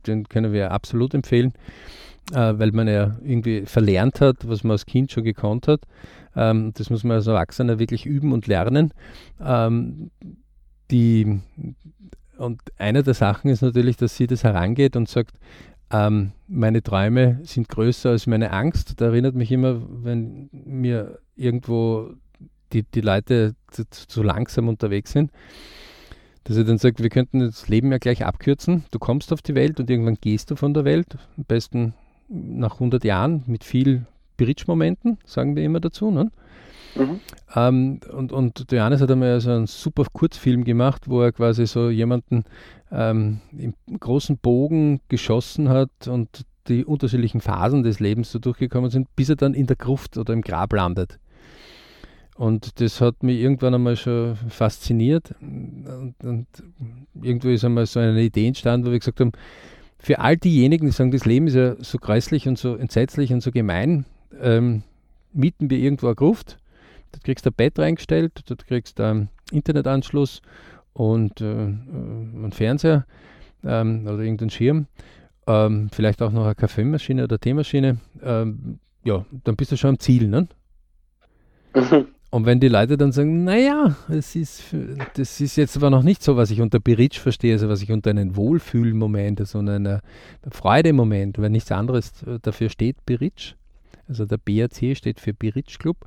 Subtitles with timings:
[0.07, 1.53] den können wir absolut empfehlen,
[2.31, 5.81] äh, weil man ja irgendwie verlernt hat, was man als Kind schon gekonnt hat.
[6.35, 8.93] Ähm, das muss man als Erwachsener wirklich üben und lernen.
[9.43, 10.11] Ähm,
[10.91, 11.39] die,
[12.37, 15.37] und eine der Sachen ist natürlich, dass sie das herangeht und sagt,
[15.91, 18.99] ähm, meine Träume sind größer als meine Angst.
[19.01, 22.13] Da erinnert mich immer, wenn mir irgendwo
[22.73, 25.31] die, die Leute zu, zu langsam unterwegs sind,
[26.43, 28.83] dass er dann sagt, wir könnten das Leben ja gleich abkürzen.
[28.91, 31.17] Du kommst auf die Welt und irgendwann gehst du von der Welt.
[31.37, 31.93] Am besten
[32.27, 34.05] nach 100 Jahren mit viel
[34.37, 36.11] Bridge-Momenten, sagen wir immer dazu.
[36.11, 36.31] Ne?
[36.95, 37.19] Mhm.
[37.55, 41.67] Ähm, und, und der Johannes hat einmal so einen super Kurzfilm gemacht, wo er quasi
[41.67, 42.43] so jemanden
[42.91, 49.13] ähm, im großen Bogen geschossen hat und die unterschiedlichen Phasen des Lebens so durchgekommen sind,
[49.15, 51.19] bis er dann in der Gruft oder im Grab landet.
[52.35, 55.33] Und das hat mich irgendwann einmal schon fasziniert.
[55.39, 56.47] Und, und
[57.21, 59.31] irgendwo ist einmal so eine Idee entstanden, wo wir gesagt haben,
[59.99, 63.41] für all diejenigen, die sagen, das Leben ist ja so gräuslich und so entsetzlich und
[63.41, 64.05] so gemein,
[64.41, 64.83] ähm,
[65.33, 66.57] mieten wir irgendwo eine Gruft.
[67.11, 70.41] Dort kriegst du ein Bett reingestellt, dort kriegst du einen Internetanschluss
[70.93, 73.05] und äh, äh, einen Fernseher
[73.63, 74.87] ähm, oder irgendeinen Schirm.
[75.47, 77.97] Ähm, vielleicht auch noch eine Kaffeemaschine oder Teemaschine.
[78.23, 80.27] Ähm, ja, dann bist du schon am Ziel.
[80.27, 80.47] Ne?
[81.75, 82.07] Mhm.
[82.31, 84.75] Und wenn die Leute dann sagen, naja, es ist,
[85.13, 87.93] das ist jetzt aber noch nicht so, was ich unter Beritsch verstehe, also was ich
[87.93, 90.01] unter einem Wohlfühlmoment, also einer
[90.51, 92.11] Freudemoment, wenn nichts anderes
[92.41, 93.53] dafür steht, Beritsch,
[94.07, 95.97] also der BRC steht für Biritsch Club.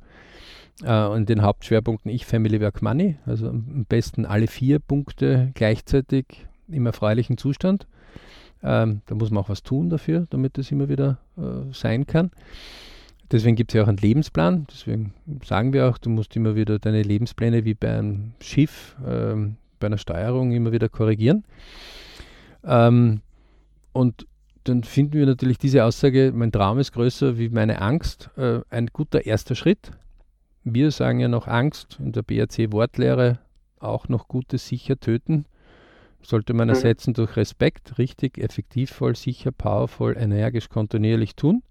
[0.83, 3.17] Äh, und den Hauptschwerpunkten Ich, Family, Work, Money.
[3.25, 7.87] Also am besten alle vier Punkte gleichzeitig im erfreulichen Zustand.
[8.61, 12.31] Ähm, da muss man auch was tun dafür, damit das immer wieder äh, sein kann.
[13.31, 14.65] Deswegen gibt es ja auch einen Lebensplan.
[14.71, 15.13] Deswegen
[15.45, 19.87] sagen wir auch, du musst immer wieder deine Lebenspläne wie bei einem Schiff, ähm, bei
[19.87, 21.43] einer Steuerung immer wieder korrigieren.
[22.63, 23.21] Ähm,
[23.93, 24.25] und
[24.69, 28.87] dann finden wir natürlich diese Aussage, mein Traum ist größer wie meine Angst, äh, ein
[28.87, 29.91] guter erster Schritt.
[30.63, 33.39] Wir sagen ja noch Angst in der BRC-Wortlehre
[33.79, 35.45] auch noch Gutes sicher töten.
[36.21, 36.75] Sollte man mhm.
[36.75, 41.63] ersetzen durch Respekt, richtig, effektivvoll, sicher, powervoll, energisch, kontinuierlich tun.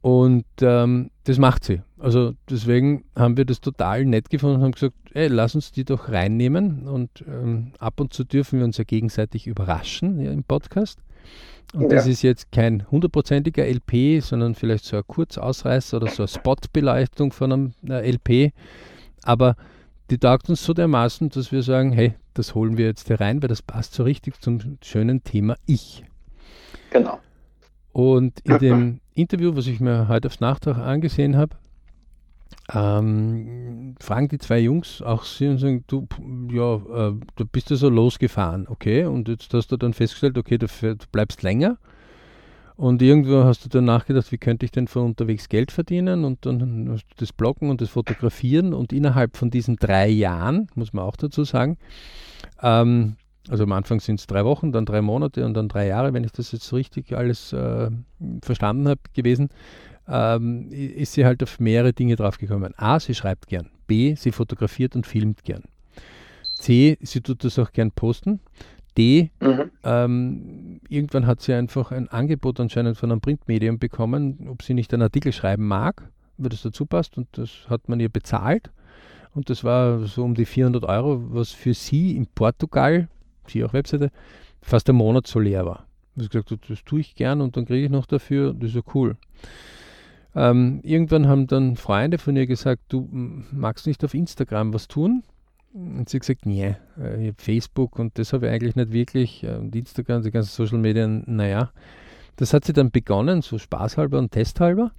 [0.00, 1.82] Und ähm, das macht sie.
[1.98, 5.84] Also deswegen haben wir das total nett gefunden und haben gesagt, ey, lass uns die
[5.84, 6.86] doch reinnehmen.
[6.88, 11.00] Und ähm, ab und zu dürfen wir uns ja gegenseitig überraschen ja, im Podcast.
[11.74, 11.88] Und ja.
[11.88, 17.32] das ist jetzt kein hundertprozentiger LP, sondern vielleicht so ein Kurzausreißer oder so eine Spotbeleuchtung
[17.32, 18.52] von einem äh, LP.
[19.22, 19.56] Aber
[20.10, 23.42] die taugt uns so dermaßen, dass wir sagen, hey, das holen wir jetzt hier rein,
[23.42, 26.04] weil das passt so richtig zum schönen Thema Ich.
[26.90, 27.18] Genau.
[27.92, 31.56] Und in dem Interview, was ich mir heute aufs Nachtrag angesehen habe,
[32.72, 36.06] ähm, fragen die zwei Jungs auch sie und sagen, du,
[36.50, 40.58] ja, äh, du bist ja so losgefahren, okay, und jetzt hast du dann festgestellt, okay,
[40.58, 41.78] du, du bleibst länger.
[42.76, 46.26] Und irgendwo hast du dann nachgedacht, wie könnte ich denn von unterwegs Geld verdienen?
[46.26, 48.74] Und dann hast du das Bloggen und das Fotografieren.
[48.74, 51.78] Und innerhalb von diesen drei Jahren, muss man auch dazu sagen,
[52.62, 53.16] ähm,
[53.48, 56.24] also am Anfang sind es drei Wochen, dann drei Monate und dann drei Jahre, wenn
[56.24, 57.90] ich das jetzt richtig alles äh,
[58.42, 59.48] verstanden habe, gewesen,
[60.08, 62.74] ähm, ist sie halt auf mehrere Dinge draufgekommen.
[62.76, 63.70] A, sie schreibt gern.
[63.86, 65.64] B, sie fotografiert und filmt gern.
[66.54, 68.40] C, sie tut das auch gern posten.
[68.96, 69.70] D, mhm.
[69.84, 74.92] ähm, irgendwann hat sie einfach ein Angebot anscheinend von einem Printmedium bekommen, ob sie nicht
[74.94, 76.08] einen Artikel schreiben mag,
[76.38, 78.70] weil das dazu passt und das hat man ihr bezahlt.
[79.34, 83.08] Und das war so um die 400 Euro, was für sie in Portugal,
[83.46, 84.10] sie auch Webseite,
[84.62, 85.86] fast ein Monat so leer war.
[86.16, 88.76] Ich habe gesagt, das tue ich gern und dann kriege ich noch dafür, das ist
[88.76, 89.18] ja cool.
[90.36, 95.24] Ähm, irgendwann haben dann Freunde von ihr gesagt, du magst nicht auf Instagram was tun?
[95.72, 98.92] Und sie hat gesagt, nee, äh, ich habe Facebook und das habe ich eigentlich nicht
[98.92, 99.44] wirklich.
[99.44, 101.70] Äh, und Instagram, die ganzen Social Medien, naja.
[102.36, 104.92] Das hat sie dann begonnen, so spaßhalber und testhalber.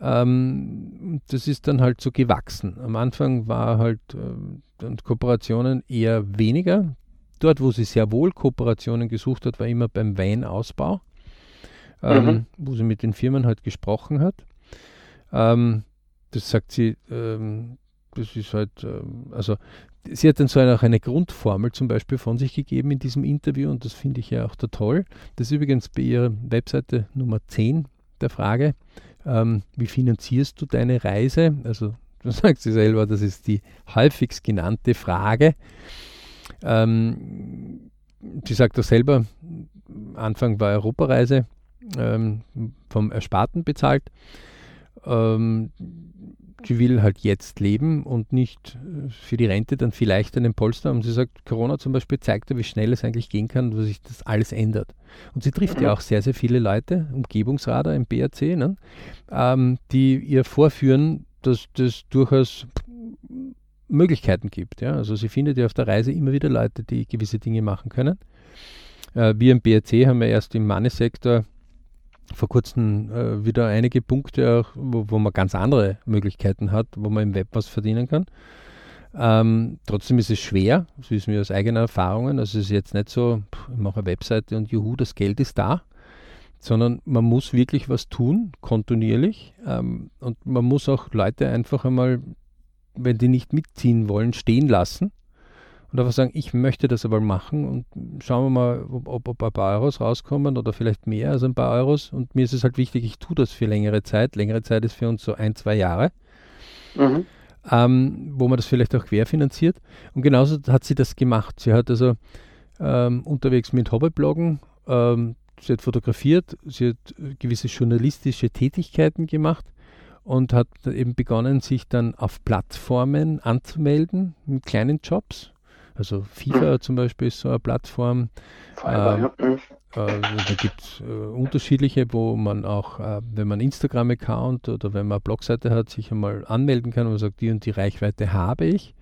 [0.00, 2.78] Ähm, das ist dann halt so gewachsen.
[2.80, 6.94] Am Anfang war halt äh, Kooperationen eher weniger.
[7.40, 11.00] Dort, wo sie sehr wohl Kooperationen gesucht hat, war immer beim Weinausbau,
[12.02, 12.46] ähm, mhm.
[12.56, 14.44] wo sie mit den Firmen halt gesprochen hat.
[15.32, 15.84] Ähm,
[16.30, 17.78] das sagt sie, ähm,
[18.14, 19.56] das ist halt, ähm, also
[20.08, 23.24] sie hat dann so eine, auch eine Grundformel zum Beispiel von sich gegeben in diesem
[23.24, 25.04] Interview und das finde ich ja auch da toll.
[25.36, 27.86] Das ist übrigens bei ihrer Webseite Nummer 10
[28.20, 28.74] der Frage,
[29.26, 31.56] ähm, wie finanzierst du deine Reise?
[31.64, 31.94] Also
[32.24, 33.60] sagt sie selber, das ist die
[33.94, 35.54] häufigst genannte Frage.
[36.62, 37.90] Ähm,
[38.44, 39.24] sie sagt das selber,
[40.14, 41.46] Anfang war Europareise
[41.96, 42.42] ähm,
[42.88, 44.04] vom Ersparten bezahlt.
[45.06, 45.70] Ähm,
[46.66, 50.90] sie will halt jetzt leben und nicht äh, für die Rente dann vielleicht einen Polster.
[50.90, 53.82] Und sie sagt, Corona zum Beispiel zeigt ja, wie schnell es eigentlich gehen kann, wo
[53.82, 54.94] sich das alles ändert.
[55.34, 55.94] Und sie trifft ja mhm.
[55.94, 58.76] auch sehr, sehr viele Leute, Umgebungsradar im BRC, ne,
[59.30, 62.66] ähm, die ihr vorführen, dass das durchaus
[63.88, 64.80] Möglichkeiten gibt.
[64.80, 64.94] Ja?
[64.94, 68.18] Also sie findet ja auf der Reise immer wieder Leute, die gewisse Dinge machen können.
[69.14, 71.44] Äh, wir im BRC haben ja erst im Mannesektor
[72.34, 77.10] vor kurzem äh, wieder einige Punkte, auch, wo, wo, man ganz andere Möglichkeiten hat, wo
[77.10, 78.26] man im Web was verdienen kann.
[79.14, 82.38] Ähm, trotzdem ist es schwer, das wissen wir aus eigenen Erfahrungen.
[82.38, 85.58] Also es ist jetzt nicht so, ich mache eine Webseite und juhu, das Geld ist
[85.58, 85.82] da,
[86.60, 89.54] sondern man muss wirklich was tun, kontinuierlich.
[89.66, 92.20] Ähm, und man muss auch Leute einfach einmal,
[92.94, 95.12] wenn die nicht mitziehen wollen, stehen lassen
[95.92, 99.52] und einfach sagen, ich möchte das aber machen und schauen wir mal, ob, ob ein
[99.52, 102.12] paar Euros rauskommen oder vielleicht mehr als ein paar Euros.
[102.12, 104.36] Und mir ist es halt wichtig, ich tue das für längere Zeit.
[104.36, 106.12] Längere Zeit ist für uns so ein, zwei Jahre,
[106.94, 107.26] mhm.
[107.70, 109.78] ähm, wo man das vielleicht auch querfinanziert.
[110.14, 111.58] Und genauso hat sie das gemacht.
[111.58, 112.14] Sie hat also
[112.78, 119.66] ähm, unterwegs mit Hobbybloggen, ähm, sie hat fotografiert, sie hat gewisse journalistische Tätigkeiten gemacht
[120.22, 125.50] und hat eben begonnen, sich dann auf Plattformen anzumelden mit kleinen Jobs
[126.00, 126.80] also FIFA mhm.
[126.80, 128.30] zum Beispiel ist so eine Plattform.
[128.74, 129.44] Fiverr, äh.
[129.44, 129.54] Mhm.
[129.54, 135.06] äh, da gibt es äh, unterschiedliche, wo man auch, äh, wenn man Instagram-Account oder wenn
[135.06, 138.64] man eine Blogseite hat, sich einmal anmelden kann und sagt, die und die Reichweite habe
[138.64, 138.94] ich.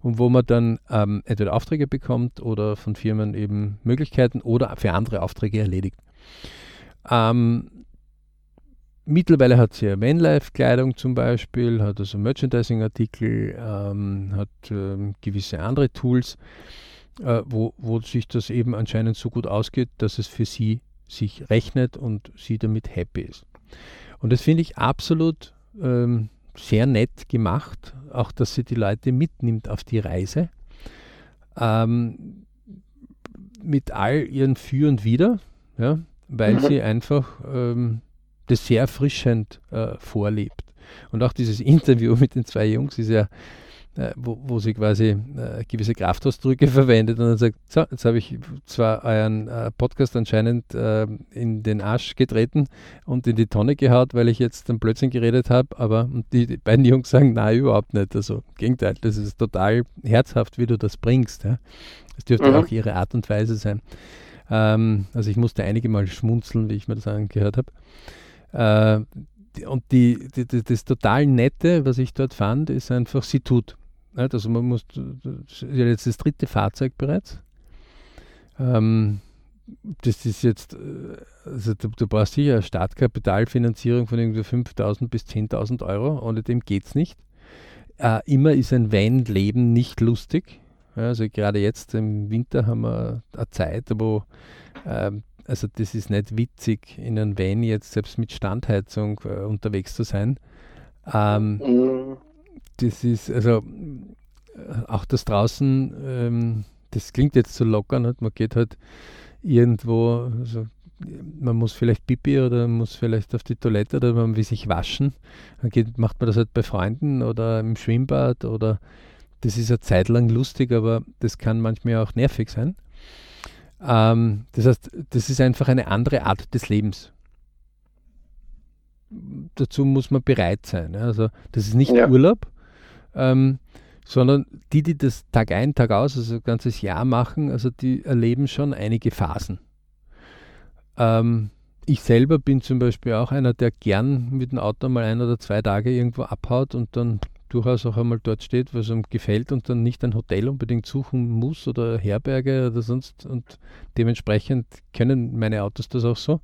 [0.00, 4.92] Und wo man dann ähm, entweder Aufträge bekommt oder von Firmen eben Möglichkeiten oder für
[4.94, 5.96] andere Aufträge erledigt.
[7.08, 7.81] Ähm,
[9.12, 15.90] Mittlerweile hat sie ja Vanlife-Kleidung zum Beispiel, hat also Merchandising-Artikel, ähm, hat ähm, gewisse andere
[15.90, 16.38] Tools,
[17.20, 21.50] äh, wo, wo sich das eben anscheinend so gut ausgeht, dass es für sie sich
[21.50, 23.44] rechnet und sie damit happy ist.
[24.20, 29.68] Und das finde ich absolut ähm, sehr nett gemacht, auch dass sie die Leute mitnimmt
[29.68, 30.48] auf die Reise.
[31.58, 32.46] Ähm,
[33.62, 35.38] mit all ihren Für und Wider,
[35.76, 36.60] ja, weil mhm.
[36.60, 38.00] sie einfach ähm,
[38.52, 40.62] das sehr erfrischend äh, vorlebt.
[41.10, 43.28] Und auch dieses Interview mit den zwei Jungs ist ja,
[43.96, 48.16] äh, wo, wo, sie quasi äh, gewisse Kraftausdrücke verwendet und dann sagt, so, jetzt habe
[48.16, 52.68] ich zwar euren äh, Podcast anscheinend äh, in den Arsch getreten
[53.04, 56.56] und in die Tonne gehaut, weil ich jetzt dann Blödsinn geredet habe, aber die, die,
[56.56, 58.16] beiden Jungs sagen, nein, überhaupt nicht.
[58.16, 61.44] Also im Gegenteil, das ist total herzhaft, wie du das bringst.
[61.44, 61.58] Ja.
[62.16, 62.56] Das dürfte mhm.
[62.56, 63.82] auch ihre Art und Weise sein.
[64.50, 67.70] Ähm, also ich musste einige Mal schmunzeln, wie ich mir das angehört habe.
[68.52, 69.00] Äh,
[69.66, 73.76] und die, die, die, das total Nette, was ich dort fand, ist einfach, sie tut.
[74.14, 74.84] Also man muss,
[75.60, 77.40] jetzt das dritte Fahrzeug bereits.
[78.58, 79.20] Ähm,
[80.02, 85.24] das ist jetzt, äh, also du, du brauchst sicher eine Startkapitalfinanzierung von irgendwie 5.000 bis
[85.24, 87.18] 10.000 Euro, ohne dem geht es nicht.
[87.98, 90.60] Äh, immer ist ein Van-Leben nicht lustig.
[90.94, 94.24] Also gerade jetzt im Winter haben wir eine Zeit, wo
[94.84, 95.10] äh,
[95.46, 100.04] also das ist nicht witzig, in einem Van jetzt selbst mit Standheizung äh, unterwegs zu
[100.04, 100.38] sein.
[101.12, 102.16] Ähm, mhm.
[102.78, 103.62] Das ist, also
[104.54, 108.20] äh, auch das draußen, ähm, das klingt jetzt so locker, nicht?
[108.20, 108.76] man geht halt
[109.42, 110.66] irgendwo, also
[111.40, 115.14] man muss vielleicht pipi oder muss vielleicht auf die Toilette oder man will sich waschen.
[115.60, 118.78] Dann geht, macht man das halt bei Freunden oder im Schwimmbad oder
[119.40, 122.76] das ist eine Zeit lang lustig, aber das kann manchmal auch nervig sein.
[123.84, 127.12] Ähm, das heißt, das ist einfach eine andere Art des Lebens.
[129.54, 130.96] Dazu muss man bereit sein.
[130.96, 132.08] Also das ist nicht ja.
[132.08, 132.46] Urlaub,
[133.14, 133.58] ähm,
[134.04, 138.04] sondern die, die das Tag ein, Tag aus, also ein ganzes Jahr machen, also die
[138.04, 139.58] erleben schon einige Phasen.
[140.96, 141.50] Ähm,
[141.84, 145.38] ich selber bin zum Beispiel auch einer, der gern mit dem Auto mal ein oder
[145.38, 147.20] zwei Tage irgendwo abhaut und dann
[147.52, 151.28] durchaus auch einmal dort steht, was ihm gefällt und dann nicht ein Hotel unbedingt suchen
[151.28, 153.26] muss oder Herberge oder sonst.
[153.26, 153.58] Und
[153.98, 156.40] dementsprechend können meine Autos das auch so.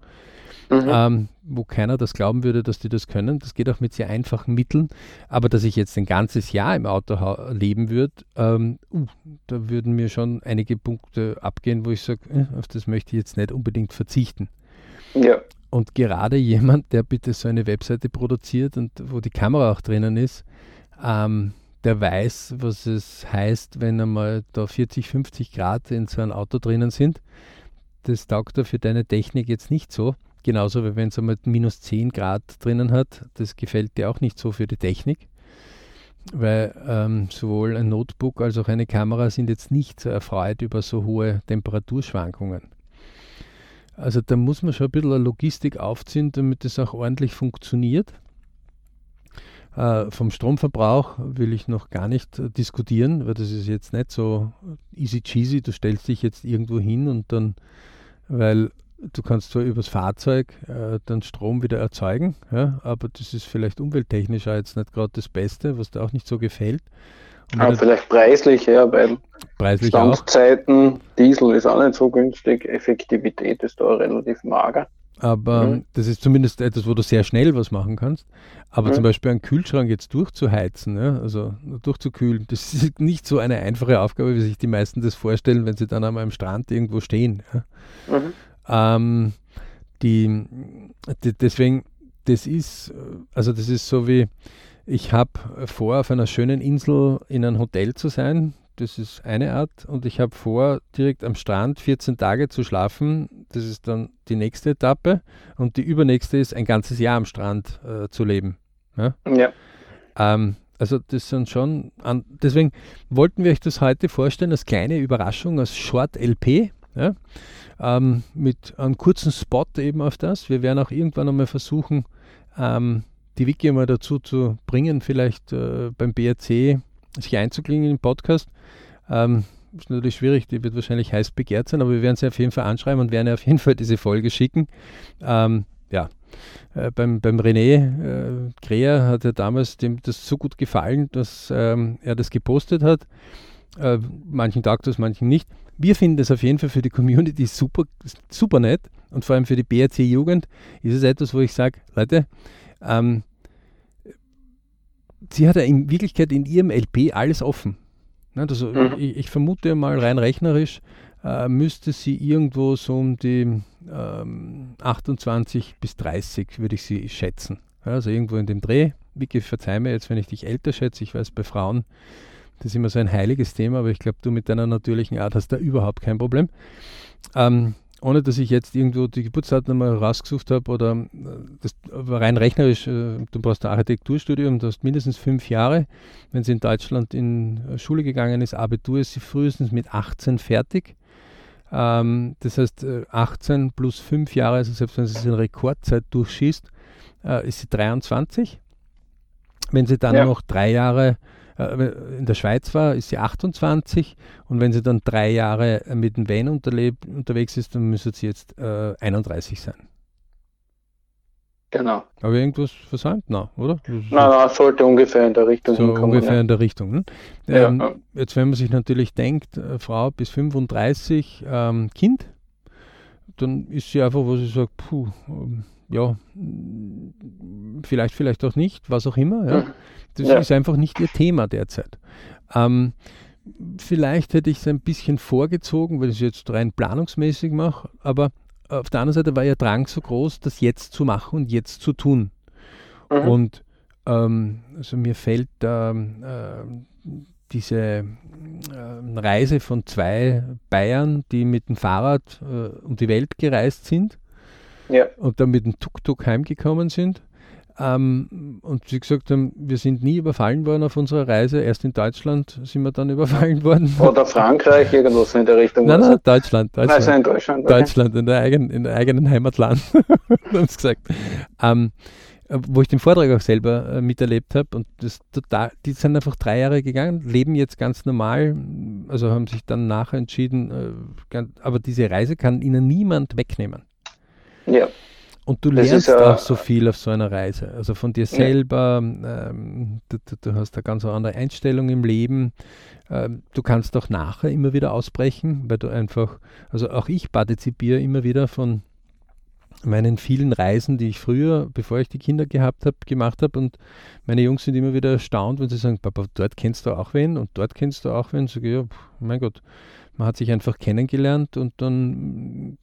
[0.71, 0.85] Mhm.
[0.87, 3.39] Ähm, wo keiner das glauben würde, dass die das können.
[3.39, 4.91] Das geht auch mit sehr einfachen Mitteln.
[5.29, 7.17] Aber dass ich jetzt ein ganzes Jahr im Auto
[7.53, 9.07] leben würde, ähm, uh,
[9.47, 13.21] da würden mir schon einige Punkte abgehen, wo ich sage, äh, auf das möchte ich
[13.21, 14.51] jetzt nicht unbedingt verzichten.
[15.15, 15.39] Ja.
[15.71, 20.19] Und gerade jemand, der bitte so eine Webseite produziert und wo die Kamera auch drinnen
[20.19, 20.45] ist,
[21.03, 21.53] ähm,
[21.85, 26.59] der weiß, was es heißt, wenn einmal da 40, 50 Grad in so einem Auto
[26.59, 27.21] drinnen sind.
[28.03, 30.15] Das taugt er für deine Technik jetzt nicht so.
[30.43, 33.25] Genauso wie wenn es einmal minus 10 Grad drinnen hat.
[33.35, 35.29] Das gefällt dir auch nicht so für die Technik.
[36.33, 40.83] weil ähm, sowohl ein Notebook als auch eine Kamera sind jetzt nicht so erfreut über
[40.83, 42.63] so hohe Temperaturschwankungen.
[43.97, 48.13] Also da muss man schon ein bisschen Logistik aufziehen, damit es auch ordentlich funktioniert.
[49.79, 54.11] Äh, vom Stromverbrauch will ich noch gar nicht äh, diskutieren, weil das ist jetzt nicht
[54.11, 54.51] so
[54.93, 55.63] easy cheesy.
[55.63, 57.55] Du stellst dich jetzt irgendwo hin und dann,
[58.27, 63.45] weil du kannst zwar übers Fahrzeug äh, dann Strom wieder erzeugen, ja, aber das ist
[63.45, 66.83] vielleicht umwelttechnisch auch jetzt nicht gerade das Beste, was dir auch nicht so gefällt.
[67.57, 69.17] Aber vielleicht preislich, ja, weil
[69.59, 71.01] preislich Standzeiten.
[71.17, 74.89] Diesel ist auch nicht so günstig, Effektivität ist da relativ mager.
[75.21, 75.85] Aber mhm.
[75.95, 78.27] das ist zumindest etwas, wo du sehr schnell was machen kannst.
[78.71, 78.95] Aber mhm.
[78.95, 84.01] zum Beispiel einen Kühlschrank jetzt durchzuheizen, ja, also durchzukühlen, das ist nicht so eine einfache
[84.01, 87.43] Aufgabe, wie sich die meisten das vorstellen, wenn sie dann an einem Strand irgendwo stehen.
[87.53, 87.65] Ja.
[88.19, 88.33] Mhm.
[88.69, 89.33] Ähm,
[90.03, 90.45] die,
[91.25, 91.85] die, deswegen,
[92.27, 92.93] das ist,
[93.35, 94.29] also das ist so wie,
[94.87, 95.31] ich habe
[95.67, 98.55] vor, auf einer schönen Insel in einem Hotel zu sein.
[98.79, 99.87] Das ist eine Art.
[99.87, 103.29] Und ich habe vor, direkt am Strand 14 Tage zu schlafen.
[103.49, 105.21] Das ist dann die nächste Etappe.
[105.57, 108.57] Und die übernächste ist, ein ganzes Jahr am Strand äh, zu leben.
[108.97, 109.15] Ja.
[109.27, 109.53] ja.
[110.17, 112.71] Ähm, also das sind schon, an, deswegen
[113.11, 116.71] wollten wir euch das heute vorstellen als kleine Überraschung, als Short LP.
[116.95, 117.15] Ja,
[117.81, 120.49] ähm, mit einem kurzen Spot eben auf das.
[120.49, 122.05] Wir werden auch irgendwann einmal versuchen,
[122.57, 123.05] ähm,
[123.39, 126.81] die Wiki mal dazu zu bringen, vielleicht äh, beim BRC
[127.17, 128.49] sich einzuklingen im Podcast.
[129.09, 129.45] Ähm,
[129.77, 132.53] ist natürlich schwierig, die wird wahrscheinlich heiß begehrt sein, aber wir werden sie auf jeden
[132.53, 134.67] Fall anschreiben und werden auf jeden Fall diese Folge schicken.
[135.21, 136.09] Ähm, ja,
[136.75, 141.53] äh, beim, beim René äh, Kreher hat er damals dem das so gut gefallen, dass
[141.55, 143.07] ähm, er das gepostet hat.
[143.79, 145.49] Äh, manchen taugt das, manchen nicht.
[145.77, 147.85] Wir finden das auf jeden Fall für die Community super,
[148.31, 150.49] super nett und vor allem für die BRC Jugend
[150.83, 152.27] ist es etwas, wo ich sage, Leute,
[152.83, 153.23] ähm,
[155.31, 157.77] sie hat ja in Wirklichkeit in ihrem LP alles offen.
[158.35, 158.95] Also mhm.
[158.99, 160.81] ich, ich, vermute mal rein rechnerisch
[161.25, 167.59] äh, müsste sie irgendwo so um die ähm, 28 bis 30 würde ich sie schätzen.
[167.83, 168.93] Also irgendwo in dem Dreh.
[169.15, 171.03] Vicky, verzeih mir jetzt, wenn ich dich älter schätze.
[171.03, 171.85] Ich weiß, bei Frauen,
[172.59, 175.35] das ist immer so ein heiliges Thema, aber ich glaube, du mit deiner natürlichen Art
[175.35, 176.49] hast da überhaupt kein Problem.
[177.35, 181.07] Ähm, ohne dass ich jetzt irgendwo die Geburtsdaten mal rausgesucht habe oder äh,
[181.61, 185.87] das rein rechnerisch, äh, du brauchst ein Architekturstudium, du hast mindestens fünf Jahre.
[186.33, 190.39] Wenn sie in Deutschland in äh, Schule gegangen ist, Abitur ist sie frühestens mit 18
[190.39, 190.97] fertig.
[191.73, 196.71] Ähm, das heißt, 18 plus fünf Jahre, also selbst wenn sie es in Rekordzeit durchschießt,
[197.43, 198.61] ist sie 23.
[199.73, 200.25] Wenn sie dann ja.
[200.25, 201.19] noch drei Jahre
[201.59, 204.17] in der Schweiz war, ist sie 28
[204.49, 208.57] und wenn sie dann drei Jahre mit dem Van unterwegs ist, dann müsste sie jetzt
[208.59, 209.89] äh, 31 sein.
[211.71, 212.05] Genau.
[212.23, 213.25] Aber irgendwas versäumt?
[213.29, 213.79] Na, oder?
[213.87, 216.11] Nein, nein, sollte ungefähr in der Richtung so hinkommen.
[216.13, 216.41] Ungefähr ja.
[216.41, 216.91] in der Richtung.
[216.91, 217.05] Ne?
[217.47, 217.95] Ähm, ja.
[218.15, 222.27] Jetzt, wenn man sich natürlich denkt, äh, Frau bis 35, ähm, Kind,
[223.37, 226.17] dann ist sie einfach, wo sie sagt, puh, ähm, ja,
[227.83, 229.51] vielleicht, vielleicht auch nicht, was auch immer.
[229.51, 229.65] Ja.
[230.19, 230.39] Das ja.
[230.39, 231.99] ist einfach nicht ihr Thema derzeit.
[232.55, 232.93] Ähm,
[233.79, 238.31] vielleicht hätte ich es ein bisschen vorgezogen, weil ich es jetzt rein planungsmäßig mache, aber
[238.69, 241.81] auf der anderen Seite war ihr Drang so groß, das jetzt zu machen und jetzt
[241.81, 242.31] zu tun.
[243.11, 243.29] Mhm.
[243.29, 243.65] Und
[244.07, 247.11] ähm, also mir fällt ähm, äh,
[247.53, 248.05] diese äh,
[249.17, 254.19] Reise von zwei Bayern, die mit dem Fahrrad äh, um die Welt gereist sind
[254.89, 255.07] ja.
[255.17, 257.23] und dann mit dem Tuk-Tuk heimgekommen sind.
[257.81, 261.61] Ähm, und sie gesagt haben, wir sind nie überfallen worden auf unserer Reise.
[261.61, 263.95] Erst in Deutschland sind wir dann überfallen worden.
[264.01, 265.87] Oder Frankreich, irgendwas in der Richtung.
[265.87, 266.77] Nein, nein, Deutschland.
[266.77, 267.65] Deutschland, also in Deutschland.
[267.65, 267.81] Okay.
[267.81, 269.81] Deutschland, in der, eigenen, in der eigenen Heimatland,
[270.53, 271.03] haben sie gesagt.
[271.63, 271.93] Ähm,
[272.49, 276.35] wo ich den Vortrag auch selber äh, miterlebt habe und das total, die sind einfach
[276.35, 278.57] drei Jahre gegangen, leben jetzt ganz normal,
[279.09, 280.91] also haben sich dann nachher entschieden, äh,
[281.29, 283.83] ganz, aber diese Reise kann ihnen niemand wegnehmen.
[284.67, 284.89] Ja.
[285.49, 287.73] Und du das lernst auch so viel auf so einer Reise.
[287.75, 289.49] Also von dir selber, ja.
[289.49, 292.53] ähm, du, du, hast eine ganz andere Einstellung im Leben.
[293.09, 297.99] Ähm, du kannst auch nachher immer wieder ausbrechen, weil du einfach, also auch ich partizipiere
[297.99, 298.83] immer wieder von
[299.85, 303.59] meinen vielen Reisen, die ich früher, bevor ich die Kinder gehabt habe, gemacht habe.
[303.59, 303.79] Und
[304.27, 307.39] meine Jungs sind immer wieder erstaunt, wenn sie sagen, Papa, dort kennst du auch wen
[307.39, 308.49] und dort kennst du auch wen.
[308.49, 308.85] Sag ich, ja,
[309.19, 309.63] mein Gott,
[310.19, 312.77] man hat sich einfach kennengelernt und dann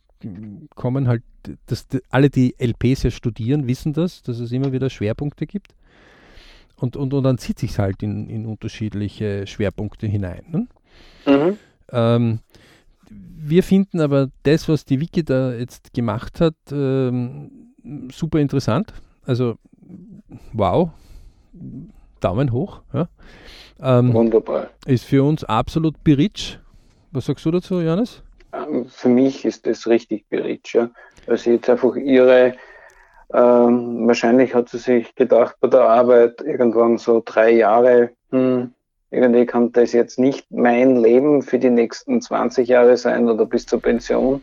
[0.76, 1.24] kommen halt,
[1.68, 5.76] dass alle, die LPs ja studieren, wissen das, dass es immer wieder Schwerpunkte gibt.
[6.78, 10.44] Und, und, und dann zieht sich halt in, in unterschiedliche Schwerpunkte hinein.
[10.50, 10.68] Ne?
[11.26, 11.58] Mhm.
[11.92, 12.40] Ähm,
[13.10, 17.72] wir finden aber das, was die Wiki da jetzt gemacht hat, ähm,
[18.12, 18.94] super interessant.
[19.26, 19.58] Also,
[20.54, 20.90] wow.
[22.20, 22.82] Daumen hoch.
[22.92, 23.08] Ja.
[23.80, 24.70] Ähm, Wunderbar.
[24.86, 26.58] Ist für uns absolut Beritsch.
[27.12, 28.24] Was sagst du dazu, Janis?
[28.88, 30.89] Für mich ist das richtig Beritsch, ja.
[31.26, 32.54] Weil sie jetzt einfach ihre,
[33.34, 38.74] ähm, wahrscheinlich hat sie sich gedacht bei der Arbeit irgendwann so drei Jahre, hm,
[39.12, 43.65] irgendwie kann das jetzt nicht mein Leben für die nächsten 20 Jahre sein oder bis
[43.65, 44.41] zur Pension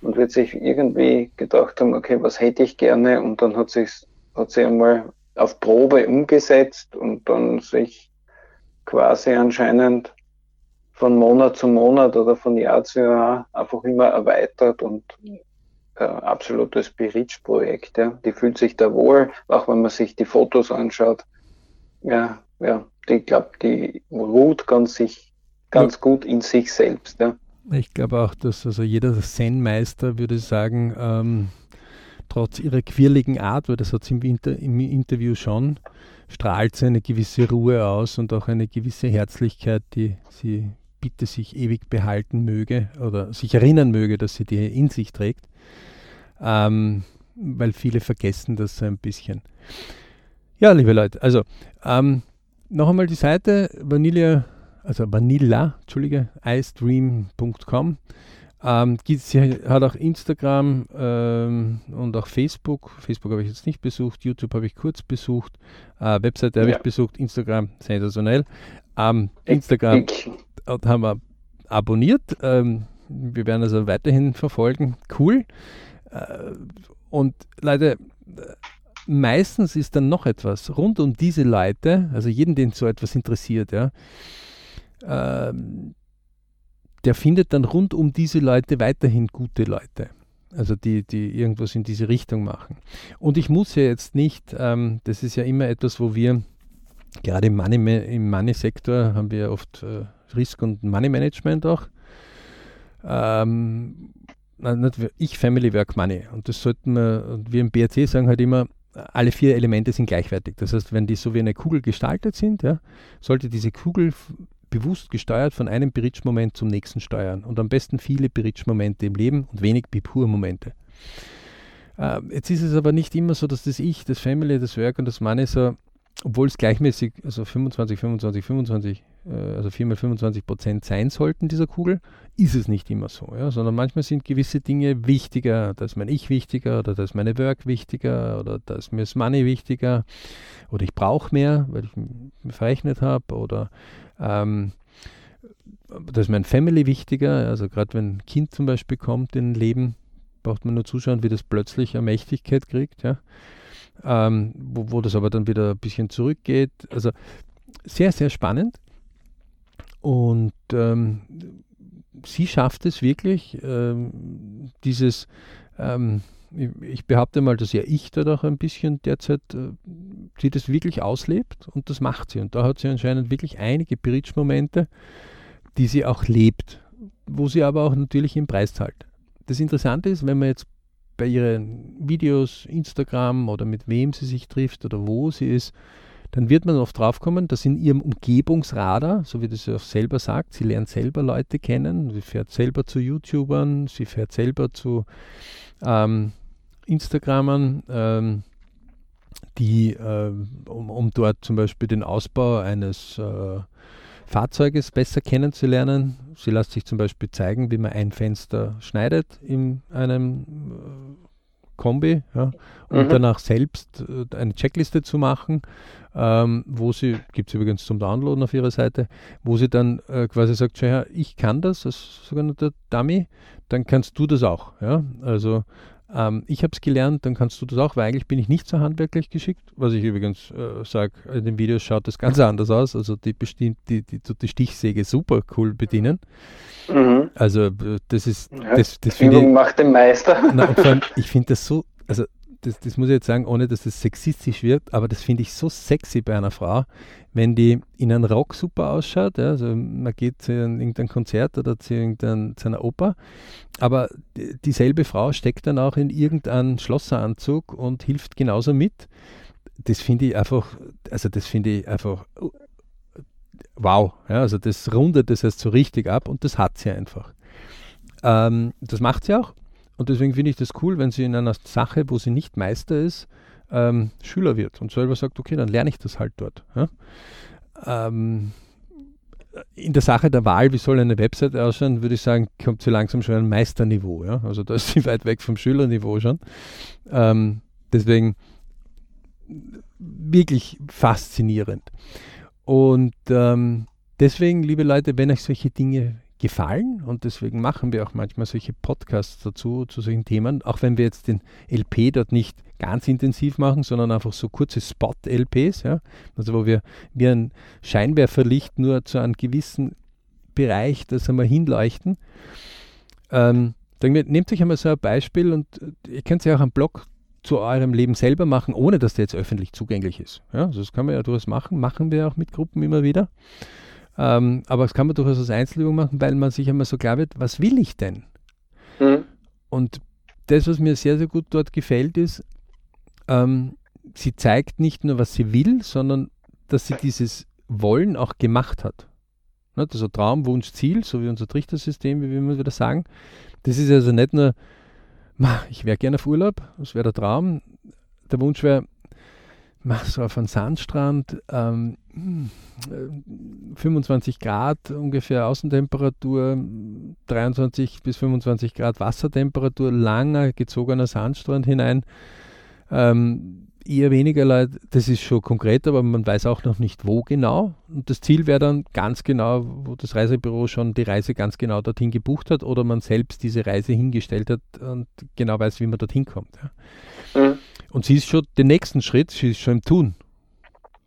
[0.00, 3.90] und wird sich irgendwie gedacht haben, okay, was hätte ich gerne und dann hat, sich,
[4.34, 8.10] hat sie einmal auf Probe umgesetzt und dann sich
[8.84, 10.14] quasi anscheinend
[10.92, 15.04] von Monat zu Monat oder von Jahr zu Jahr einfach immer erweitert und
[15.96, 17.98] äh, absolutes Berichtsprojekt.
[17.98, 18.18] Ja.
[18.24, 21.24] Die fühlt sich da wohl, auch wenn man sich die Fotos anschaut.
[22.02, 25.32] Ja, ja, ich glaube, die ruht ganz, sich,
[25.70, 26.00] ganz ja.
[26.00, 27.18] gut in sich selbst.
[27.20, 27.36] Ja.
[27.70, 31.48] Ich glaube auch, dass also jeder Zen-Meister würde sagen, ähm,
[32.28, 35.78] trotz ihrer quirligen Art, weil das hat sie im, Inter im Interview schon,
[36.28, 40.70] strahlt sie eine gewisse Ruhe aus und auch eine gewisse Herzlichkeit, die sie
[41.02, 45.46] bitte sich ewig behalten möge oder sich erinnern möge, dass sie die in sich trägt.
[46.40, 47.02] Ähm,
[47.34, 49.42] weil viele vergessen das so ein bisschen.
[50.58, 51.42] Ja, liebe Leute, also
[51.84, 52.22] ähm,
[52.70, 54.44] noch einmal die Seite Vanilla,
[54.82, 57.98] also Vanilla, Entschuldige, icedream.com.
[58.64, 62.90] Ähm, sie hat auch Instagram ähm, und auch Facebook.
[63.00, 65.58] Facebook habe ich jetzt nicht besucht, YouTube habe ich kurz besucht,
[65.98, 66.76] äh, Webseite habe ja.
[66.76, 68.44] ich besucht, Instagram sensationell.
[68.96, 70.06] Ähm, Instagram
[70.66, 71.20] haben wir
[71.68, 72.22] abonniert.
[72.42, 74.96] Ähm, wir werden also weiterhin verfolgen.
[75.18, 75.44] Cool.
[76.10, 76.52] Äh,
[77.10, 77.98] und Leute,
[79.06, 83.72] meistens ist dann noch etwas rund um diese Leute, also jeden, den so etwas interessiert,
[83.72, 83.90] ja,
[85.04, 85.94] ähm,
[87.04, 90.10] der findet dann rund um diese Leute weiterhin gute Leute.
[90.54, 92.76] Also die, die irgendwas in diese Richtung machen.
[93.18, 96.42] Und ich muss ja jetzt nicht, ähm, das ist ja immer etwas, wo wir,
[97.22, 101.88] gerade im Money, Money-Sektor haben wir oft äh, Risk- und Money-Management auch.
[103.04, 104.10] Ähm,
[105.18, 106.26] ich Family Work Money.
[106.32, 110.06] Und das sollten wir, und wir im BRC sagen halt immer, alle vier Elemente sind
[110.06, 110.54] gleichwertig.
[110.56, 112.80] Das heißt, wenn die so wie eine Kugel gestaltet sind, ja,
[113.20, 114.12] sollte diese Kugel
[114.70, 119.48] bewusst gesteuert von einem Bridge-Moment zum nächsten steuern und am besten viele Bridge-Momente im Leben
[119.50, 120.72] und wenig Bipur-Momente.
[121.98, 124.98] Äh, jetzt ist es aber nicht immer so, dass das Ich, das Family, das Work
[124.98, 125.76] und das Money so,
[126.24, 131.48] obwohl es gleichmäßig, also 25, 25, 25, äh, also 4 mal 25 Prozent sein sollten
[131.48, 132.00] dieser Kugel,
[132.36, 136.08] ist es nicht immer so, ja, sondern manchmal sind gewisse Dinge wichtiger, da ist mein
[136.08, 140.04] Ich wichtiger oder da ist meine Work wichtiger oder da ist mir das Money wichtiger
[140.70, 143.70] oder ich brauche mehr, weil ich mir verrechnet habe oder
[144.18, 144.72] ähm,
[145.88, 149.54] da ist mein Family wichtiger, also gerade wenn ein Kind zum Beispiel kommt in ein
[149.54, 149.94] Leben,
[150.42, 153.18] braucht man nur zuschauen, wie das plötzlich eine Mächtigkeit kriegt, ja.
[154.04, 156.72] Ähm, wo, wo das aber dann wieder ein bisschen zurückgeht.
[156.90, 157.10] Also
[157.84, 158.78] sehr, sehr spannend.
[160.00, 161.22] Und ähm,
[162.26, 165.28] sie schafft es wirklich, ähm, dieses,
[165.78, 166.22] ähm,
[166.80, 169.70] ich behaupte mal, dass ja ich da auch ein bisschen derzeit, äh,
[170.38, 172.40] sie das wirklich auslebt und das macht sie.
[172.40, 174.88] Und da hat sie anscheinend wirklich einige Bridge-Momente,
[175.78, 176.80] die sie auch lebt,
[177.26, 179.06] wo sie aber auch natürlich im Preis zahlt.
[179.46, 180.66] Das Interessante ist, wenn man jetzt
[181.22, 185.72] bei ihren Videos, Instagram oder mit wem sie sich trifft oder wo sie ist,
[186.32, 190.18] dann wird man oft draufkommen, dass in ihrem Umgebungsradar, so wie das sie auch selber
[190.18, 195.04] sagt, sie lernt selber Leute kennen, sie fährt selber zu YouTubern, sie fährt selber zu
[195.84, 196.32] ähm,
[196.86, 198.42] Instagramern, ähm,
[199.58, 200.32] die, äh,
[200.66, 203.60] um, um, dort zum Beispiel den Ausbau eines äh,
[204.32, 206.18] Fahrzeuges besser kennenzulernen.
[206.36, 211.26] Sie lässt sich zum Beispiel zeigen, wie man ein Fenster schneidet in einem äh,
[211.76, 212.50] Kombi ja,
[212.88, 213.08] und mhm.
[213.10, 215.60] danach selbst äh, eine Checkliste zu machen,
[216.14, 219.06] ähm, wo sie, gibt es übrigens zum Downloaden auf ihrer Seite,
[219.42, 223.28] wo sie dann äh, quasi sagt, ja, ich kann das als sogenannter Dummy,
[223.68, 224.72] dann kannst du das auch.
[224.80, 225.04] Ja?
[225.20, 225.64] Also
[226.14, 228.68] ähm, ich habe es gelernt, dann kannst du das auch, weil eigentlich bin ich nicht
[228.68, 232.70] so handwerklich geschickt, was ich übrigens äh, sage, in den Videos schaut das ganz anders
[232.70, 236.20] aus, also die, bestimmt, die, die, die Stichsäge super cool bedienen.
[236.88, 237.30] Mhm.
[237.34, 240.52] Also äh, das ist, ja, das, das Übung ich, macht den Meister.
[240.54, 242.24] Na, allem, ich finde das so, also
[242.62, 245.52] das, das muss ich jetzt sagen, ohne dass das sexistisch wirkt, aber das finde ich
[245.52, 246.84] so sexy bei einer Frau,
[247.32, 249.36] wenn die in einem Rock super ausschaut.
[249.38, 253.16] Ja, also man geht zu irgendeinem Konzert oder zu, zu einer Oper,
[253.80, 254.08] aber
[254.64, 259.08] dieselbe Frau steckt dann auch in irgendeinen Schlosseranzug und hilft genauso mit.
[259.84, 260.76] Das finde ich einfach,
[261.10, 262.26] also das finde ich einfach
[263.76, 264.12] wow.
[264.28, 267.32] Ja, also das rundet das heißt so richtig ab und das hat sie einfach.
[268.22, 269.54] Ähm, das macht sie auch.
[270.02, 272.98] Und deswegen finde ich das cool, wenn sie in einer Sache, wo sie nicht Meister
[272.98, 273.28] ist,
[273.70, 276.64] ähm, Schüler wird und selber sagt, okay, dann lerne ich das halt dort.
[276.74, 276.88] Ja?
[277.86, 278.50] Ähm,
[279.76, 282.90] in der Sache der Wahl, wie soll eine Website ausschauen, würde ich sagen, kommt sie
[282.90, 284.24] langsam schon ein Meisterniveau.
[284.24, 284.40] Ja?
[284.42, 286.40] Also da ist sie weit weg vom Schülerniveau schon.
[287.08, 287.60] Ähm,
[287.92, 288.34] deswegen
[290.00, 291.92] wirklich faszinierend.
[292.64, 293.86] Und ähm,
[294.18, 298.72] deswegen, liebe Leute, wenn euch solche Dinge gefallen und deswegen machen wir auch manchmal solche
[298.72, 303.58] Podcasts dazu, zu solchen Themen, auch wenn wir jetzt den LP dort nicht ganz intensiv
[303.58, 306.00] machen, sondern einfach so kurze Spot-LPs, ja,
[306.36, 306.82] also wo wir
[307.14, 309.94] wie ein Scheinwerferlicht nur zu einem gewissen
[310.54, 312.18] Bereich, das einmal hinleuchten.
[313.30, 316.72] Ähm, dann nehmt euch einmal so ein Beispiel und äh, ihr könnt ja auch einen
[316.72, 317.06] Blog
[317.44, 320.42] zu eurem Leben selber machen, ohne dass der jetzt öffentlich zugänglich ist.
[320.52, 323.28] Ja, also das kann man ja durchaus machen, machen wir auch mit Gruppen immer wieder.
[324.18, 327.18] Ähm, aber das kann man durchaus als Einzelübung machen, weil man sich einmal so klar
[327.18, 328.24] wird, was will ich denn?
[329.00, 329.24] Mhm.
[329.70, 330.00] Und
[330.48, 332.44] das, was mir sehr, sehr gut dort gefällt, ist,
[333.28, 333.76] ähm,
[334.14, 336.30] sie zeigt nicht nur, was sie will, sondern
[336.68, 339.08] dass sie dieses Wollen auch gemacht hat.
[339.76, 343.04] Ne, also Traum, Wunsch, Ziel, so wie unser Trichtersystem, wie wir immer wieder sagen.
[343.62, 344.54] Das ist also nicht nur,
[345.70, 347.62] ich wäre gerne auf Urlaub, das wäre der Traum.
[348.30, 348.84] Der Wunsch wäre,
[350.04, 351.96] so auf einem Sandstrand, ähm,
[353.76, 356.58] 25 Grad ungefähr Außentemperatur,
[357.26, 362.02] 23 bis 25 Grad Wassertemperatur, langer gezogener Sandstrand hinein.
[362.90, 367.22] Ähm, eher weniger Leute, das ist schon konkret, aber man weiß auch noch nicht, wo
[367.22, 367.74] genau.
[367.88, 371.80] Und das Ziel wäre dann ganz genau, wo das Reisebüro schon die Reise ganz genau
[371.80, 375.98] dorthin gebucht hat oder man selbst diese Reise hingestellt hat und genau weiß, wie man
[375.98, 376.50] dorthin kommt.
[377.34, 377.40] Ja.
[377.40, 377.58] Mhm.
[377.90, 380.14] Und sie ist schon den nächsten Schritt, sie ist schon im Tun.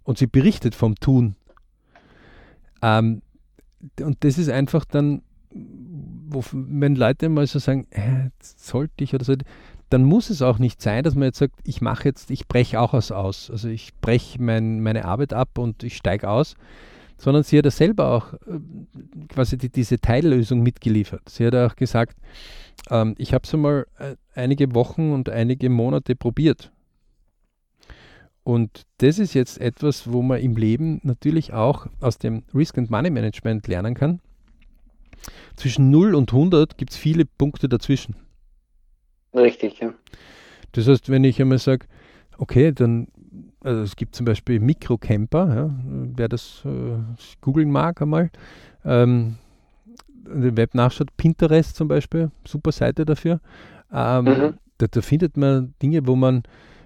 [0.06, 1.36] Und sie berichtet vom Tun.
[2.82, 3.22] Ähm,
[4.00, 9.26] und das ist einfach dann, wo, wenn Leute mal so sagen, äh, sollte ich oder
[9.26, 9.34] so,
[9.90, 12.80] dann muss es auch nicht sein, dass man jetzt sagt, ich mache jetzt, ich breche
[12.80, 13.50] auch was aus.
[13.50, 16.56] Also ich breche mein, meine Arbeit ab und ich steige aus,
[17.18, 18.60] sondern sie hat ja selber auch äh,
[19.30, 21.28] quasi die, diese Teillösung mitgeliefert.
[21.30, 22.18] Sie hat auch gesagt,
[22.90, 26.72] ähm, ich habe es einmal äh, einige Wochen und einige Monate probiert
[28.46, 32.92] und das ist jetzt etwas, wo man im Leben natürlich auch aus dem Risk and
[32.92, 34.22] Money Management lernen kann.
[35.56, 38.16] Zwischen 0 und 100 gibt es viele Punkte dazwischen.
[39.34, 39.96] Richtig, ja.
[40.74, 41.88] Das heißt, wenn ich einmal sage,
[42.38, 43.08] okay, dann,
[43.62, 45.76] also es gibt zum Beispiel Mikrocamper, ja,
[46.16, 47.00] wer das äh,
[47.42, 48.30] googeln mag einmal,
[48.86, 49.38] ähm,
[50.08, 53.40] den Web nachschaut, Pinterest zum Beispiel, super Seite dafür.
[53.92, 54.54] Ähm, mhm.
[54.78, 56.44] da, da findet man Dinge, wo man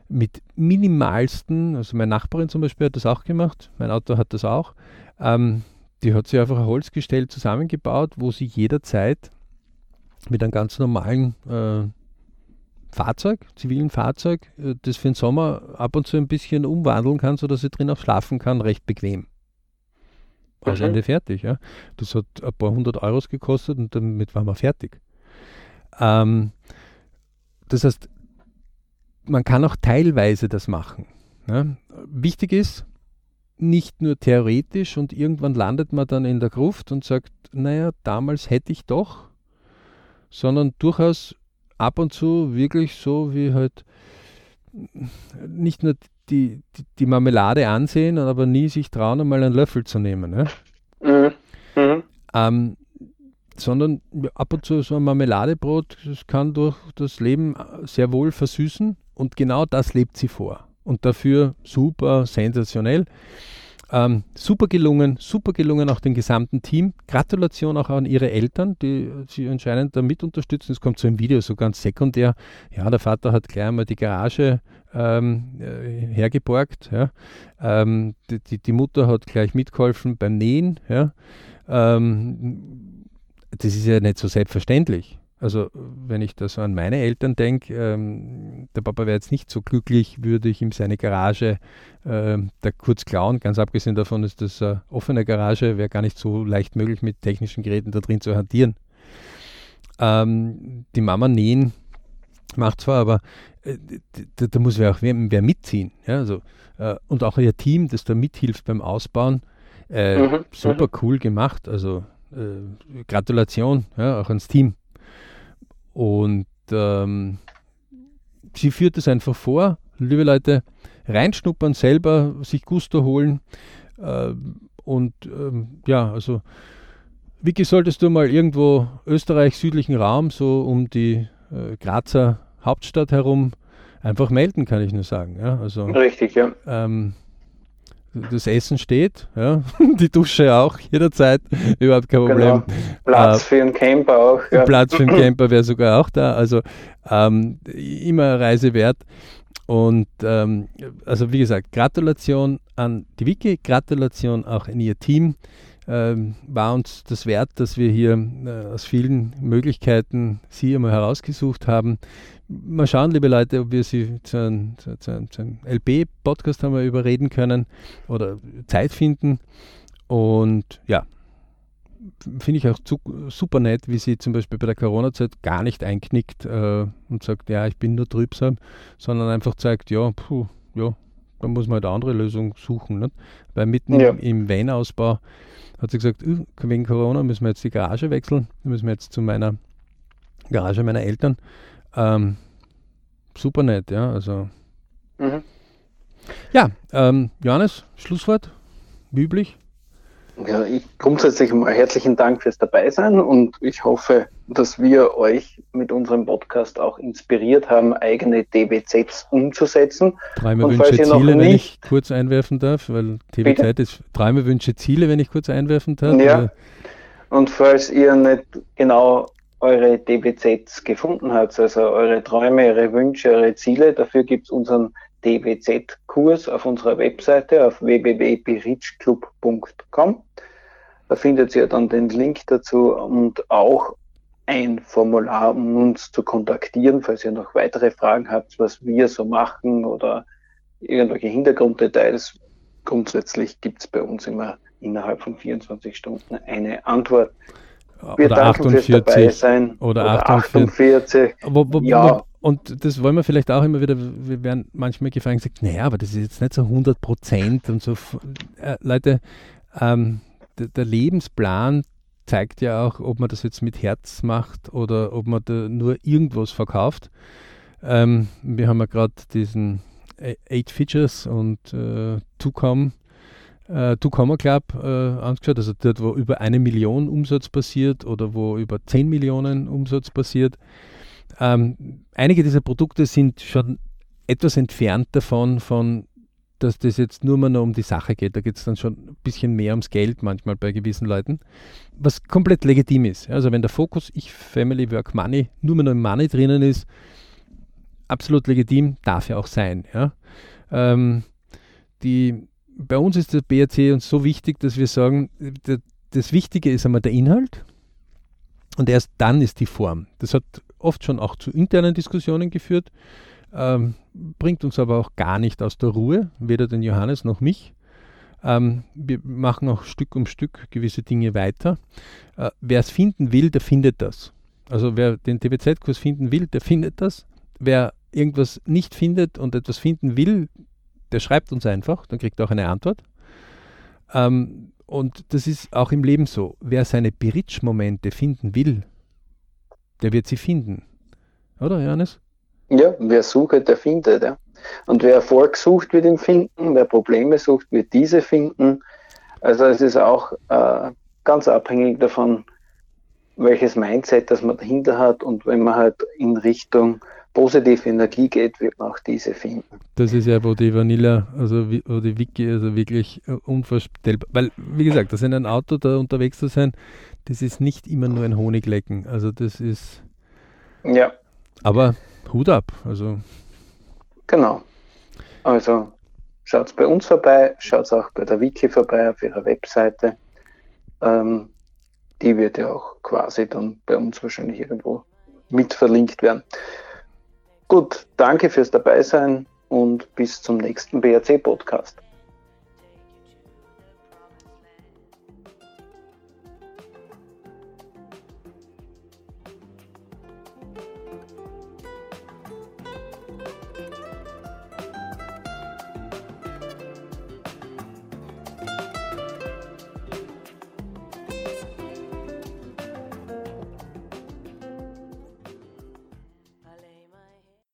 [0.09, 4.43] mit minimalsten, also meine Nachbarin zum Beispiel hat das auch gemacht, mein Auto hat das
[4.43, 4.73] auch,
[5.19, 5.63] ähm,
[6.03, 9.31] die hat sich einfach ein Holzgestell zusammengebaut, wo sie jederzeit
[10.29, 11.87] mit einem ganz normalen äh,
[12.91, 17.37] Fahrzeug, zivilen Fahrzeug, äh, das für den Sommer ab und zu ein bisschen umwandeln kann,
[17.37, 19.27] sodass sie drin auch schlafen kann, recht bequem.
[20.61, 21.43] Also Ende fertig.
[21.43, 21.57] Ja.
[21.97, 24.99] Das hat ein paar hundert Euros gekostet und damit waren wir fertig.
[25.99, 26.51] Ähm,
[27.69, 28.09] das heißt,
[29.29, 31.05] man kann auch teilweise das machen.
[31.47, 31.65] Ja.
[32.05, 32.85] Wichtig ist,
[33.57, 38.49] nicht nur theoretisch und irgendwann landet man dann in der Gruft und sagt, naja, damals
[38.49, 39.27] hätte ich doch,
[40.29, 41.35] sondern durchaus
[41.77, 43.83] ab und zu wirklich so wie halt
[45.47, 45.95] nicht nur
[46.29, 50.33] die, die, die Marmelade ansehen, aber nie sich trauen, einmal einen Löffel zu nehmen.
[50.33, 50.45] Ja?
[51.01, 51.33] Mhm.
[51.75, 52.03] Mhm.
[52.33, 52.77] Ähm,
[53.57, 54.01] sondern
[54.35, 59.35] ab und zu so ein Marmeladebrot, das kann durch das Leben sehr wohl versüßen und
[59.35, 60.67] genau das lebt sie vor.
[60.83, 63.05] Und dafür super sensationell.
[63.91, 66.93] Ähm, super gelungen, super gelungen auch dem gesamten Team.
[67.07, 70.71] Gratulation auch an ihre Eltern, die sie anscheinend da mit unterstützen.
[70.71, 72.35] Es kommt so im Video so ganz sekundär.
[72.75, 74.61] Ja, der Vater hat gleich einmal die Garage
[74.93, 76.89] ähm, äh, hergeborgt.
[76.91, 77.11] Ja.
[77.59, 80.79] Ähm, die, die, die, Mutter hat gleich mitgeholfen beim Nähen.
[80.87, 81.13] Ja.
[81.67, 83.05] Ähm,
[83.57, 85.18] das ist ja nicht so selbstverständlich.
[85.39, 89.49] Also wenn ich da so an meine Eltern denke, ähm, der Papa wäre jetzt nicht
[89.49, 91.59] so glücklich, würde ich ihm seine Garage
[92.03, 93.39] äh, da kurz klauen.
[93.39, 97.21] Ganz abgesehen davon ist das eine offene Garage, wäre gar nicht so leicht möglich, mit
[97.21, 98.75] technischen Geräten da drin zu hantieren.
[99.97, 101.71] Ähm, die Mama nähen
[102.57, 103.21] macht zwar, aber
[103.63, 103.77] äh,
[104.35, 105.93] da, da, muss wer auch wer, wer mitziehen.
[106.05, 106.17] Ja?
[106.17, 106.41] Also,
[106.77, 109.41] äh, und auch ihr Team, das da mithilft beim Ausbauen,
[109.89, 110.99] äh, mhm, super mhm.
[111.01, 111.69] cool gemacht.
[111.69, 114.75] Also äh, Gratulation ja, auch ans Team.
[115.99, 117.39] Und ähm,
[118.55, 120.63] sie führt es einfach vor, liebe Leute,
[121.09, 123.41] reinschnuppern, selber sich Gusto holen.
[124.01, 124.31] Äh,
[124.85, 126.41] und ähm, ja, also
[127.41, 133.51] Vicky, solltest du mal irgendwo Österreich, südlichen Raum, so um die äh, Grazer Hauptstadt herum,
[134.01, 135.35] einfach melden, kann ich nur sagen.
[135.37, 136.53] Ja, also, Richtig, ja.
[136.65, 137.13] Ähm,
[138.13, 139.61] das Essen steht, ja,
[139.99, 141.41] die Dusche auch jederzeit,
[141.79, 142.37] überhaupt kein Problem.
[142.37, 142.63] Genau.
[143.05, 144.41] Platz äh, für einen Camper auch.
[144.51, 144.63] Ja.
[144.63, 146.61] Platz für einen Camper wäre sogar auch da, also
[147.09, 148.97] ähm, immer Reise wert.
[149.65, 150.67] Und ähm,
[151.05, 155.35] also wie gesagt, Gratulation an die Wiki, Gratulation auch an ihr Team.
[155.91, 158.11] Ähm, war uns das wert, dass wir hier
[158.45, 161.97] äh, aus vielen Möglichkeiten sie einmal herausgesucht haben.
[162.47, 167.31] Mal schauen, liebe Leute, ob wir sie zu einem, zu einem LB-Podcast haben wir überreden
[167.31, 167.65] können
[168.07, 168.37] oder
[168.67, 169.39] Zeit finden.
[170.05, 171.07] Und ja,
[172.39, 175.83] finde ich auch zu, super nett, wie sie zum Beispiel bei der Corona-Zeit gar nicht
[175.83, 178.57] einknickt äh, und sagt, ja, ich bin nur trübsam,
[178.99, 180.93] sondern einfach zeigt, ja, puh, ja,
[181.39, 182.99] da muss man halt eine andere Lösung suchen.
[182.99, 183.13] Nicht?
[183.55, 184.09] Weil mitten ja.
[184.09, 185.19] im, im Weinausbau
[185.81, 189.21] hat sie gesagt, wegen Corona müssen wir jetzt die Garage wechseln, müssen wir jetzt zu
[189.21, 189.55] meiner
[190.49, 191.37] Garage meiner Eltern.
[191.95, 192.37] Ähm,
[193.37, 194.49] super nett, ja, also.
[195.17, 195.43] Mhm.
[196.53, 198.51] Ja, ähm, Johannes, Schlusswort,
[199.11, 199.57] wie üblich.
[200.47, 205.91] Ja, ich grundsätzlich mal herzlichen Dank fürs Dabeisein und ich hoffe, dass wir euch mit
[205.91, 210.13] unserem Podcast auch inspiriert haben, eigene DBZs umzusetzen.
[210.35, 213.81] Träume, Wünsche, Ziele, wenn ich kurz einwerfen darf, weil DBZ bitte?
[213.81, 216.19] ist Träume, Wünsche, Ziele, wenn ich kurz einwerfen darf.
[216.19, 216.49] Ja.
[217.29, 219.27] Und falls ihr nicht genau
[219.59, 224.93] eure DBZs gefunden habt, also eure Träume, eure Wünsche, eure Ziele, dafür gibt es unseren
[225.25, 230.23] DBZ-Kurs auf unserer Webseite auf www.berichclub.com.
[231.07, 233.95] Da findet ihr dann den Link dazu und auch
[234.45, 239.25] ein Formular, um uns zu kontaktieren, falls ihr noch weitere Fragen habt, was wir so
[239.25, 240.25] machen oder
[240.79, 242.39] irgendwelche Hintergrunddetails.
[242.85, 247.31] Grundsätzlich gibt es bei uns immer innerhalb von 24 Stunden eine Antwort.
[248.15, 249.75] Wir oder danken 48, fürs dabei sein.
[249.79, 251.35] Oder, oder 48.
[251.35, 251.37] 48.
[251.43, 252.23] Wo, wo, ja.
[252.41, 255.85] Und das wollen wir vielleicht auch immer wieder, wir werden manchmal gefragt und gesagt, naja,
[255.85, 257.97] aber das ist jetzt nicht so 100 Prozent und so.
[258.57, 259.19] Äh, Leute,
[259.79, 260.21] ähm,
[260.57, 261.83] der Lebensplan
[262.25, 265.97] zeigt ja auch, ob man das jetzt mit Herz macht oder ob man da nur
[266.03, 267.09] irgendwas verkauft.
[267.81, 269.81] Ähm, wir haben ja gerade diesen
[270.49, 272.91] Eight Features und äh, Tucom,
[273.67, 278.57] äh, Tucoma Club äh, angeschaut, also dort, wo über eine Million Umsatz passiert oder wo
[278.57, 280.57] über 10 Millionen Umsatz passiert.
[281.39, 283.79] Ähm, einige dieser Produkte sind schon
[284.27, 286.05] etwas entfernt davon, von
[286.59, 288.35] dass das jetzt nur mal noch um die Sache geht.
[288.35, 291.39] Da geht es dann schon ein bisschen mehr ums Geld manchmal bei gewissen Leuten,
[291.97, 293.29] was komplett legitim ist.
[293.29, 296.85] Also wenn der Fokus Ich, Family, Work, Money nur mehr noch im Money drinnen ist,
[298.09, 299.85] absolut legitim, darf ja auch sein.
[299.93, 300.13] Ja?
[300.71, 301.23] Ähm,
[302.03, 305.29] die, bei uns ist der BRC uns so wichtig, dass wir sagen,
[306.11, 307.63] das Wichtige ist einmal der Inhalt
[308.77, 310.07] und erst dann ist die Form.
[310.19, 310.43] Das hat
[310.79, 312.91] oft schon auch zu internen Diskussionen geführt.
[313.53, 317.73] Ähm, bringt uns aber auch gar nicht aus der Ruhe, weder den Johannes noch mich.
[318.43, 321.77] Ähm, wir machen auch Stück um Stück gewisse Dinge weiter.
[322.37, 324.33] Äh, wer es finden will, der findet das.
[324.69, 327.25] Also wer den TBZ-Kurs finden will, der findet das.
[327.59, 330.47] Wer irgendwas nicht findet und etwas finden will,
[331.11, 333.03] der schreibt uns einfach, dann kriegt er auch eine Antwort.
[334.13, 336.55] Ähm, und das ist auch im Leben so.
[336.61, 338.83] Wer seine Beritsch-Momente finden will,
[340.01, 340.83] der wird sie finden.
[341.59, 342.19] Oder, Johannes?
[342.69, 344.23] Ja, wer sucht, der findet.
[344.23, 344.37] Ja.
[344.85, 346.75] Und wer Erfolg sucht, wird ihn finden.
[346.75, 348.81] Wer Probleme sucht, wird diese finden.
[349.41, 350.91] Also es ist auch äh,
[351.23, 352.45] ganz abhängig davon,
[353.37, 355.23] welches Mindset das man dahinter hat.
[355.23, 357.01] Und wenn man halt in Richtung
[357.33, 359.79] positive Energie geht, wird man auch diese finden.
[359.95, 364.27] Das ist ja, wo die Vanilla, also wo die Wiki, also wirklich äh, unvorstellbar.
[364.31, 366.73] Weil, wie gesagt, das in einem Auto da unterwegs zu sein,
[367.25, 369.07] das ist nicht immer nur ein Honiglecken.
[369.07, 370.01] Also das ist.
[370.83, 371.13] Ja.
[371.63, 371.95] Aber
[372.33, 372.71] Hut ab.
[372.85, 373.19] Also.
[374.27, 374.61] Genau.
[375.43, 375.91] Also
[376.43, 380.17] schaut bei uns vorbei, schaut auch bei der Wiki vorbei auf ihrer Webseite.
[381.01, 381.49] Ähm,
[382.21, 385.03] die wird ja auch quasi dann bei uns wahrscheinlich irgendwo
[385.49, 386.43] mit verlinkt werden.
[387.69, 392.01] Gut, danke fürs Dabeisein und bis zum nächsten BRC-Podcast.